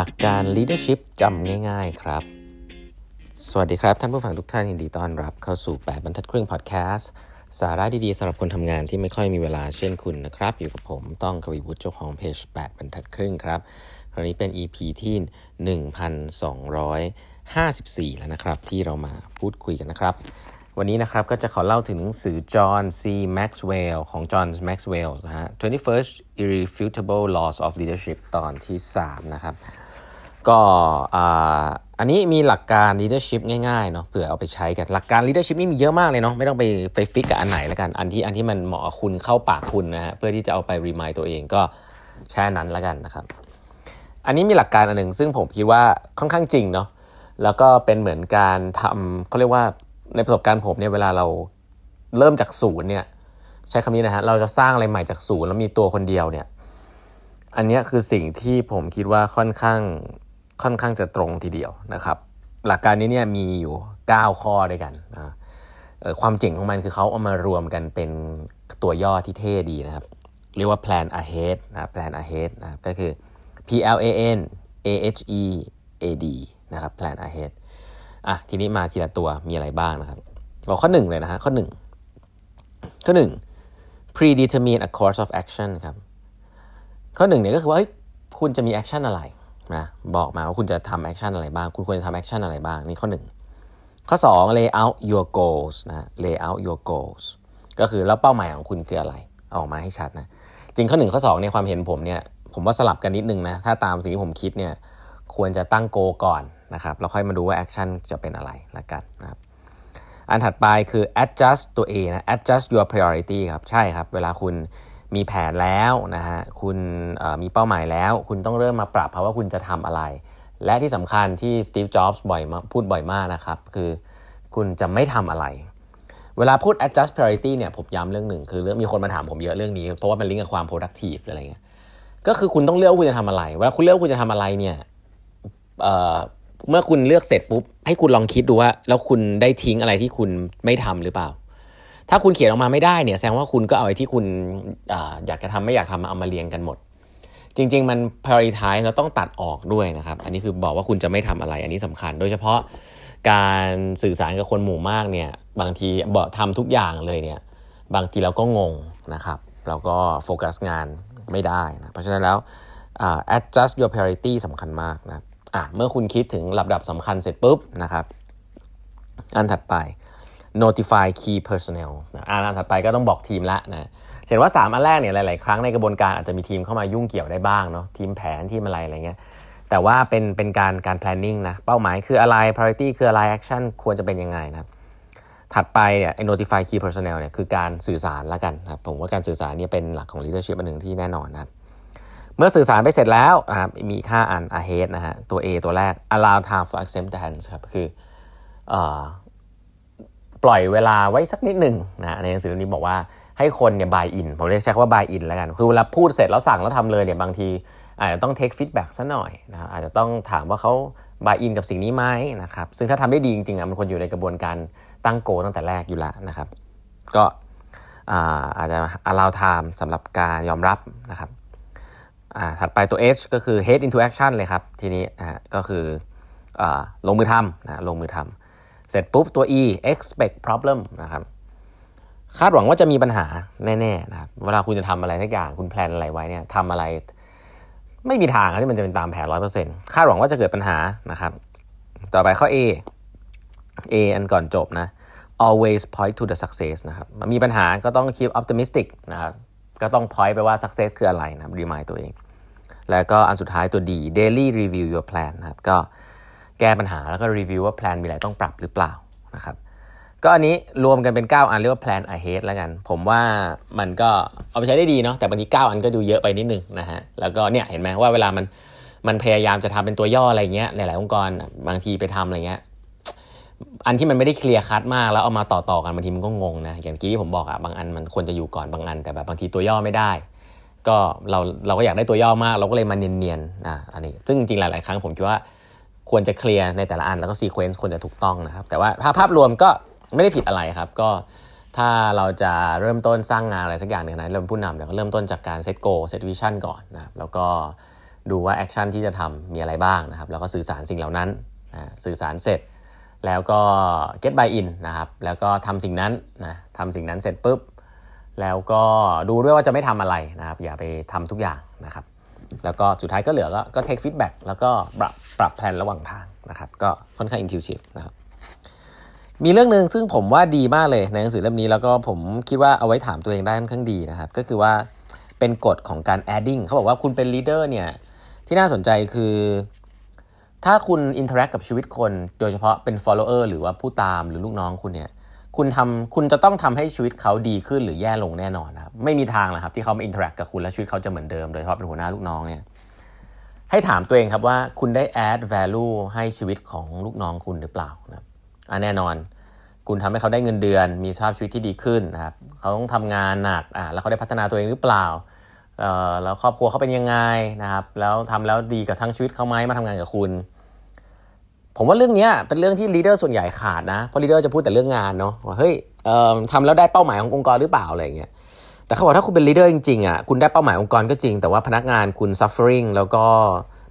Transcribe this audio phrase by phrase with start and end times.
[0.00, 2.22] หลักการ leadership จำง่าย ๆ ครับ
[3.48, 7.10] สวัสดีครับ ท่านผู้ฟังทุกท่านยินดีต้อนรับเข้าสู่ 8 บรรทัดครึ่งพอดแคสต์
[7.60, 13.60] สาระดีๆสำหรับคนทำงานที่ไม่ค่อยมีเวลาเช่นคุณนะครับ อยู่กับผมต้องกวีวุฒิเจ้าของเพจ 8 บรรทัดครึ่งครับ
[14.12, 15.16] คราวนี้เป็น EP ที่
[18.12, 20.14] 1254 แล้วนะครับ ที่เรามาพูดคุยกันนะครับ
[20.78, 23.02] วันนี้นะครับก็จะขอเล่าถึงหนังสือ John C.
[23.38, 26.12] Maxwell ของ John Maxwell นะฮะ 21st
[26.42, 29.56] Irrefutable Laws of Leadership ตอนที่ 3 นะครับ
[30.48, 30.58] ก็
[31.98, 36.64] อันนี้มีหลักการ leadership ง่ายๆเนาะเผื่อเอาไปใช้กัน หลักการ leadership นี่มีเยอะมากเลยเนาะไม่ต้องไป
[36.94, 41.60] ไปฟิกกับอันไหนแล้วกันอันที่อันที่มันเหมาะคุณเข้าปากคุณนะฮะเพื่อที่จะเอาไป remind ตัวเองก็
[42.30, 43.24] แช่นั้นแล้วกันนะครับ
[44.26, 45.82] อันนี้มีหลักการอันหนึ่งซึ่งผมคิดว่า
[46.18, 46.88] ค่อนข้างจริงเนาะ
[47.42, 49.64] แล้วก็เป็นเหมือนการทำเขาเรียกว่า
[50.16, 51.26] ในประสบการณ์ผมเนี่ยเวลาเรา
[52.18, 53.04] เริ่มจากศูนย์เนี่ย
[53.70, 56.46] ใช้คำนี้นะฮะเราจะสร้างอะไรใหม่จากศูนย์แล้วมีตัวคนเดียวเนี่ย
[57.56, 59.80] อันนี้คือสิ่งที่ผมคิดว่าค่อนข้าง
[60.62, 62.16] ค่อนข้างจะตรงทีเดียวนะครับ
[62.66, 63.74] หลักการนี้เนี่ยมีอยู่
[64.08, 65.34] 9 ข้อด้วยกันนะ
[66.20, 68.10] ความเจ๋งของมันคือเขาเอามารวมกันเป็น
[68.82, 70.04] ตัวย่อที่เท่ดีนะครับ
[70.56, 73.10] เรียกว่า plan ahead นะ plan ahead นะก็คือ
[73.66, 74.38] P L A N
[74.86, 75.42] A H E
[76.02, 76.26] A D
[76.72, 77.50] นะครับ plan ahead
[78.28, 80.18] อะทีนี้มาทีละตัวมีอะไรบ้างนะครับ
[80.68, 81.68] บอกข้อหนึ่งเลยนะฮะข้อหนึ่ง
[83.06, 83.30] ข้อหนึ่ง
[84.16, 85.96] predetermine a course of action ครับ
[87.18, 87.80] ข้อหนึ่งเนี่ยก็คือว่า
[88.38, 89.20] คุณจะมี action อะไร
[89.76, 89.84] นะ
[90.16, 93.24] บอกมาว่าคุณจะทำ action อะไรบ้าง คุณควรจะทำ action อะไรบ้างนี่ข้อหนึ่ง
[94.08, 97.24] ข้อ 2 lay out your goals นะ lay out your goals
[97.80, 99.14] ก็คือแล้วเป้าหมายของคุณคืออะไร
[99.50, 100.26] เอาออกมาให้ชัดนะ
[100.74, 102.20] จริงข้อหนึ่งข้อ2ในความเห็นผมเนี่ย
[102.54, 104.72] ผมว่าสลับกันนิดนึงนะ ถ้าตามสิ่งที่ผมคิดเนี่ย
[105.34, 106.42] ควรจะตั้ง goal ก่อน
[106.74, 109.38] นะครับแล้วค่อยมาดูว่า action จะเป็นอะไรละกันนะครับ
[110.30, 114.54] อันถัดไปคือ adjust ตัวเองนะ adjust your priority ครับ ใช่ครับ เวลาคุณ
[115.14, 116.76] มีแผนแล้วนะฮะคุณ
[117.42, 120.02] มีเป้าหมายแล้ว คุณต้องเริ่มมาปรับเพราะว่าคุณจะทำอะไร
[120.64, 123.90] และที่สำคัญที่ Steve Jobs บ่อยมาพูดบ่อยมากนะครับ คือ
[124.54, 125.46] คุณจะไม่ทำอะไร
[126.38, 131.62] เวลาพูด adjust priority เนี่ยผมย้ำเรื่องหนึ่ง คือเรื่องมีคนมาถามผมเยอะเรื่องนี้ เพราะว่ามันลิงก์กับความ productive อะไรเงี้ย
[132.26, 134.76] ก็คือคุณต้องเลือกว่าคุณจะทำอะไร เวลาคุณเลือกว่าคุณจะทำอะไรเนี่ย
[136.68, 140.30] เมื่อคุณเลือกเสร็จปุ๊บให้คุณลองคิดดูว่า แล้วคุณได้ทิ้งอะไรที่คุณ
[140.64, 141.28] ไม่ทำหรือเปล่า
[142.10, 144.24] ถ้าคุณเขียนออกมาไม่ได้เนี่ยแสดงว่าคุณก็เอาไอ้ที่คุณ
[144.92, 144.94] อ
[145.26, 146.76] อยากจะทำไม่อยากทำเอามาเรียงกันหมด
[147.56, 152.58] จริง ๆ มัน prioritize แล้วต้องตัดออกด้วยนะครับ อันนี้คือบอกว่าคุณจะไม่ทำอะไร อันนี้สำคัญ โดยเฉพาะ
[153.30, 153.66] การ
[154.02, 155.30] สื่อสารกับคนหมู่มากเนี่ย
[155.60, 157.40] บางทีบอกทำทุกอย่างเลยเนี่ย
[157.94, 158.72] บางทีเราก็งง
[159.14, 160.86] นะครับเราก็โฟกัสงาน
[161.32, 162.36] ไม่ได้นะเพราะฉะนั้นแล้ว
[163.36, 168.04] adjust your priority สำคัญมากนะะเมื่อคุณคิดถึงลำดับสำคัญเสร็จปุ๊บนะครับ
[169.36, 169.74] อันถัดไป
[170.62, 173.88] notify key personnel นะอันถัดไปก็ต้องบอกทีมละนะ
[174.28, 179.18] เห็นว่า 3 อันแรกเนี่ยหลาย ๆ ครั้งในกระบวนการอาจจะมีทีมเข้ามายุ่งเกี่ยวได้บ้างเนาะทีมแผนทีมอะไรอะไรเงี้ย
[179.70, 184.68] แต่ว่าเป็นเป็นการการ planning นะเป้าหมายคืออะไร priority คืออะไร action ควรจะเป็นยังไงนะ
[185.54, 191.50] ถัดไปเนี่ย notify key personnel เนี่ยคือการสื่อสารละกันครับผมว่าการสื่อสารนี่เป็นหลักของ leadership อันหนึ่งที่แน่นอนนะครับ
[192.36, 197.86] เมื่อสื่อสารไปเสร็จแล้วครับมีค่าอัน ahead นะฮะตัว A ตัวแรก allow time for acceptance ครับคือ
[198.72, 198.74] อ
[200.44, 202.96] ปล่อยเวลาไว้สักนิดหนึ่งนะในหนังสือเล่มนี้บอกว่า
[203.38, 207.48] ให้คนเนี่ย buy in ผมเรียกใช้คำว่า buy in แล้วกัน คือเวลาพูดเสร็จแล้วสั่งแล้วทำเลยเนี่ยบางที
[208.00, 210.72] อาจจะต้อง take feedback ซะหน่อยนะอาจจะต้องถามว่าเขา
[211.26, 212.04] buy in กับสิ่งนี้ไหม
[212.42, 214.56] นะครับซึ่งถ้าทำได้ดีจริงๆอะมันควรอยู่ในกระบวนการ
[215.04, 216.48] ตั้งโกตั้งแต่แรกอยู่แล้วนะครับ
[217.16, 217.24] ก็
[218.58, 218.78] อาจจะ
[219.10, 220.78] allow time สำหรับการยอมรับ
[221.10, 221.30] นะครับ
[222.60, 225.04] ถัดไปตัว H ก็คือ head into action เลยครับ ทีนี้
[225.54, 225.84] ก็คือ
[226.60, 226.62] อ
[227.06, 228.28] ลงมือทำนะลงมือทำ
[228.90, 229.62] เสร็จปุ๊บตัว E
[229.92, 231.22] expect problem นะครับ
[232.38, 233.26] คาดหวังว่าจะมีปัญหา
[233.64, 236.84] แน่ๆนะครับเวลาคุณจะทำอะไรสักอย่างคุณแพลนอะไรไว้เนี่ยทำอะไร
[238.06, 240.76] ไม่มีทางที่มันจะเป็นตามแผนร้อยเปอร์เซ็นต์คาดหวังว่าจะเกิดปัญหา
[241.10, 241.32] นะครับ
[242.14, 242.56] ต่อไปข้อ A
[243.92, 244.86] A อันก่อนจบนะ
[245.46, 249.32] always point to the success นะครับมีปัญหาก็ต้อง keep optimistic นะครับ
[249.82, 252.12] ก็ต้อง point ไปว่า success คืออะไรนะ remind ตัวเอง
[252.90, 255.76] แล้วก็อันสุดท้ายตัว D daily review your plan นะครับก็
[256.60, 258.92] แก้ปัญหาแล้วก็ review ว่า plan มีอะไรต้องปรับหรือเปล่า
[259.36, 259.56] นะครับ
[260.24, 263.20] ก็อันนี้รวมกันเป็น 9 อันเรียกว่า plan ahead แล้วกัน ผมว่า
[263.78, 264.10] มันก็
[264.50, 268.44] เอาไปใช้ได้ดีเนาะแต่บางที9อันก็ดูเยอะไปนิดนึงนะฮะแล้วก็เนี่ยเห็นไหมว่าเวลามัน
[269.06, 271.28] มันพยายามจะทำเป็นตัวย่ออะไรเงี้ยหลายๆองค์กร
[271.68, 272.60] บางทีไปทำอะไรเงี้ย
[273.86, 280.10] อันที่มันไม่ได้ clear cut มากแล้วเอามาต่อๆกันบางทีมันก็งงนะอย่างกี้ที่ผมบอกอะบางอันมันควรจะอยู่ก่อนบางอัน แต่แบบบางทีตัวย่อไม่ได้
[280.88, 280.96] ก็
[281.30, 285.38] เราเราก็อยากได้ตัวย่อมาก เราก็เลยมาเนียนๆอะอันนี้ซึ่งจริงๆหลาย ๆ ครั้งผมคิดว่า
[286.10, 289.68] ควรจะเคลียร์ในแต่ละอันแล้วก็ sequence ควรจะถูกต้องนะครับ แต่ว่าภาพภาพรวมก็
[290.14, 291.10] ไม่ได้ผิดอะไรครับ ก็
[291.76, 297.46] ถ้าเราจะเริ่มต้นสร้างงานอะไรสักอย่างหนึ่งนะเริ่มผู้นำเดี๋ยวเริ่มต้นจากการ set goal set vision ก่อนนะแล้วก็
[298.30, 301.28] ดูว่า action ที่จะทำมีอะไรบ้างนะครับ แล้วก็สื่อสารสิ่งเหล่านั้น
[302.04, 302.60] สื่อสารเสร็จ
[303.26, 303.60] แล้วก็
[304.22, 306.12] get buy in นะครับแล้วก็ทำสิ่งนั้น
[306.44, 307.60] นะทำสิ่งนั้นเสร็จปุ๊บ
[308.40, 308.82] แล้วก็
[309.28, 312.04] ดูด้วยว่าจะไม่ทำอะไรนะครับ อย่าไปทำทุกอย่างนะครับ
[312.64, 318.14] แล้วก็สุดท้ายก็เหลือก็ก็ take feedback แล้วก็ปรับปรับแผนระหว่างทางนะครับก็ค่อนข้าง intuitive นะครับ
[319.44, 322.18] มีเรื่องหนึ่งซึ่งผมว่าดีมากเลยในหนังสือเล่มนี้แล้วก็ผม
[322.48, 324.72] คิดว่าเอาไว้ถามตัวเองได้ค่อนข้างดีนะครับ ก็คือว่า
[325.38, 327.88] เป็นกฎของการ adding เขาบอกว่าคุณเป็น leader เนี่ย
[328.46, 329.34] ที่น่าสนใจคือ
[330.64, 335.10] ถ้าคุณ interact กับชีวิตคน โดยเฉพาะเป็น follower หรือว่าผู้ตามหรือลูกน้องคุณเนี่ย
[335.60, 342.62] คุณทำคุณจะต้องทำให้ชีวิตเขาดีขึ้นหรือแย่ลงแน่นอนครับไม่มีทางนะครับที่เขามา interact กับคุณและชีวิตเขาจะเหมือนเดิมโดยเฉพาะเป็นหัวหน้าลูกน้องเนี่ย
[343.70, 348.26] ให้ถามตัวเองครับว่าคุณได้ add value ให้ชีวิตของลูกน้องคุณหรือเปล่านะครับ
[348.70, 349.14] อ่แน่นอน
[349.88, 355.04] คุณทำให้เขาได้เงินเดือน มีสภาพชีวิตที่ดีขึ้นนะครับเขาต้องทำงานหนักอ่าแล้วเขาได้พัฒนาตัวเองหรือเปล่า
[356.22, 357.14] แล้วครอบครัวเขาเป็นยังไง
[357.62, 360.30] นะครับแล้วทำแล้วดีกับทั้งชีวิตเขาไหมมาทำงานกับคุณ
[361.80, 365.74] ผมว่าเรื่องนี้เป็นเรื่องที่ leader ส่วนใหญ่ขาดนะเพราะ leader จะพูดแต่เรื่องงานเนาะว่าเฮ้ย
[366.52, 368.30] ทำแล้วได้เป้าหมายขององค์กรหรือเปล่าอะไรเงี้ย
[368.86, 373.24] แต่เขาบอกถ้าคุณเป็น leader จริงๆอะคุณได้เป้าหมายองค์กรก็จริง แต่ว่าพนักงานคุณ suffering แล้วก็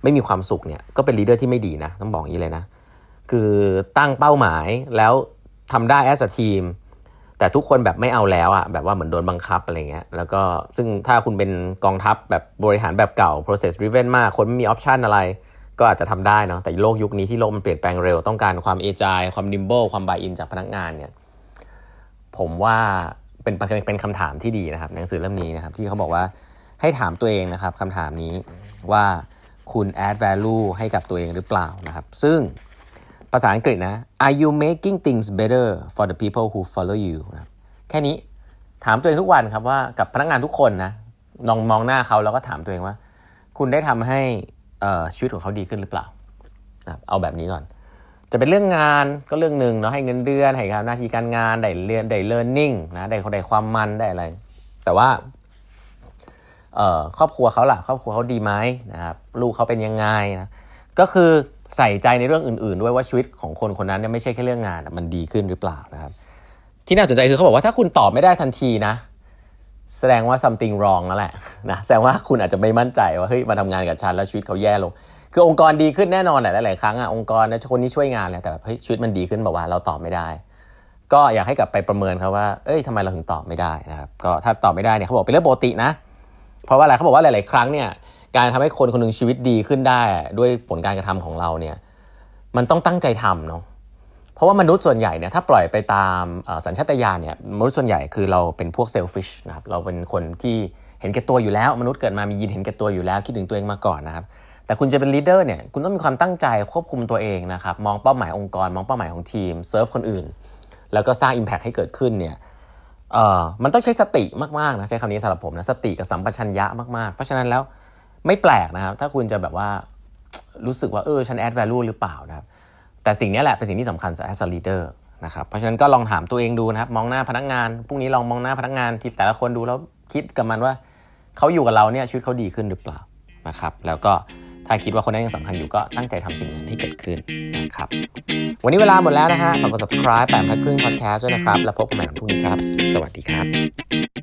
[0.04, 2.64] ไม่มีความสุขเนี่ยก็เป็น leader ที่ไม่ดีนะต้องบอกอย่างนี้เลยนะ
[3.32, 3.50] คือ
[3.98, 4.68] ตั้งเป้าหมาย
[4.98, 5.14] แล้ว
[5.72, 6.64] ทำได้ as a team
[7.40, 10.42] แต่ทุกคนแบบไม่เอาแล้วอะแบบว่าเหมือนโดนบังคับอะไรเงี้ยแล้วก็
[10.78, 11.52] ซึ่งถ้าคุณเป็น
[11.86, 15.20] กองทัพแบบบริหารแบบเก่า process driven มากคนไม่มี option อะไร
[15.80, 21.12] ก็อาจจะทำได้เนาะแต่โลกยุคนี้ที่โลกมันเปลี่ยนแปลงเร็วต้องการความ agile ความ nimble ความ buy in จากพนักงานเนี่ย
[22.38, 22.78] ผมว่า
[23.44, 23.56] เป็น
[23.88, 26.24] เป็นคำถามที่ดีนะครับหนังสือเล่มนี้นะครับ ที่เขาบอกว่า
[26.82, 28.34] ให้ถามตัวเองนะครับคำถามนี้
[28.92, 29.06] ว่า
[29.74, 32.40] คุณ add value ให้กับตัวเองหรือเปล่านะครับ ซึ่ง
[33.32, 33.96] ภาษาอังกฤษนะ
[34.26, 37.50] Are you making things better for the people who follow you นะ
[37.90, 38.16] แค่นี้
[38.86, 40.92] ถามตัวเองทุกวันครับว่ากับพนักงานทุกคนนะ
[41.50, 42.96] ลองมองหน้าเขาแล้วก็ถามตัวเองว่า
[43.58, 44.22] คุณได้ทำให้
[45.16, 46.06] ชีวิตของเขาดีขึ้นหรือเปล่า
[47.10, 47.64] เอาแบบนี้ก่อน
[48.32, 54.24] จะเป็นเรื่องงานก็เรื่องหนึ่งเนาะให้เงินเดือนให้การหน้าที่การงานได้เรียนได้เรียนนิ่งนะได้ได้ความมันได้อะไร
[54.86, 55.10] แต่ว่า
[57.18, 58.52] ครอบครัวเขาล่ะ ครอบครัวเขาดีไหม
[58.94, 60.06] นะครับลูกเขาเป็นยังไง
[60.40, 60.50] นะ
[61.00, 61.30] ก็คือ
[61.78, 66.12] ใส่ใจในเรื่องอื่น ๆ ด้วยว่าชีวิตของคนคนนั้นเนี่ยไม่ใช่แค่เรื่องงานมันดีขึ้นหรือเปล่านะครับ
[66.88, 68.94] ที่น่าสนใจคือเขาบอกว่าถ้าคุณตอบไม่ได้ทันทีนะ
[70.00, 71.34] แสดงว่า something wrong แล้วแหละ
[71.72, 74.92] นะแสดงว่าคุณอาจจะไม่มั่นใจว่าเฮ้ยมาทำงานกับฉันแล้วชีวิตเขาแย่ลง
[75.34, 80.28] คือองค์กรดีขึ้นแน่นอนแหละหลายๆครั้งอะองค์กรนะคนนี้ช่วยงานแหละแต่แบบเฮ้ยชีวิตมันดีขึ้นแบอกว่าเราตอบไม่ได้
[81.14, 85.90] ก็อยากให้กลับไปประเมินครับว่า เอ้ยทำไมเราถึงตอบไม่ได้นะครับก็ถ้าตอบไม่ได้เนี่ยเขาบอกเป็นเรื่องปกตินะ
[86.66, 87.88] เพราะว่าอะไรเขาบอกว่าหลาย ๆ ครั้งเนี่ย
[88.36, 90.02] การทำให้คนคนนึงชีวิตดีขึ้นได้
[90.40, 91.76] ด้วยผลการกระทำของเราเนี่ย
[92.58, 93.62] มันต้องตั้งใจทำเนาะ
[94.38, 96.24] เพราะว่ามนุษย์ส่วนใหญ่เนี่ยถ้าปล่อยไปตาม
[96.66, 100.58] สัญชาตญาณเนี่ยมนุษย์ส่วนใหญ่คือเราเป็นพวกเซลฟิชนะครับเราเป็นคนที่
[101.02, 104.26] เห็นแก่ตัวอยู่แล้วมนุษย์เกิดมามียีนเห็นแก่ตัวอยู่แล้วคิดถึงตัวเองมาก่อนนะครับ
[104.66, 110.26] แต่คุณจะเป็น leader เนี่ยคุณต้องมีความตั้งใจควบคุมตัวเองนะครับมองเป้าหมายองค์กร มองเป้าหมายของทีมเซิร์ฟคนอื่น
[110.94, 112.36] แล้วก็สร้าง Impact ให้เกิดขึ้นเนี่ย
[113.14, 114.24] เอ่อมันต้องใช้สติ
[114.60, 116.66] มากๆนะใช้คำนี้สำหรับผมนะสติกับสัมปชัญญะ
[116.98, 117.62] มากๆ เพราะฉะนั้นแล้ว
[118.26, 119.70] ไม่แปลกนะครับถ้าคุณจะแบบว่า
[120.66, 122.46] รู้สึกว่าเออฉัน add value หรือเปล่านะครับ
[123.08, 124.82] แต่สิ่งนี้แหละเป็นสิ่งที่สำคัญสำหรับ as a leader
[125.26, 129.78] นะครับเพราะฉะนั้นก็ลองถามตัวเองดูนะครับมองหน้าพนักงานพรุ่งนี้ลองมองหน้าพนักงานที่แต่ละคนดูแล้ว
[130.14, 130.74] คิดกับมันว่า
[131.38, 133.00] เขาอยู่กับเราเนี่ยชีวิตเขาดีขึ้นหรือเปล่า
[133.48, 134.14] นะครับแล้วก็
[134.68, 137.18] ถ้าคิดว่าคนนั้นยังสำคัญอยู่ก็ตั้งใจทำสิ่งนั้นให้เกิดขึ้น
[137.56, 137.88] นะครับ
[138.64, 142.58] วันนี้เวลาหมดแล้วนะฮะฝากกด subscribe แปมพัดครึ่ง podcast ด้วยนะครับ แล้วพบกันใหม่วันพรุ่งนี้ครับ
[142.94, 144.17] สวัสดีครับ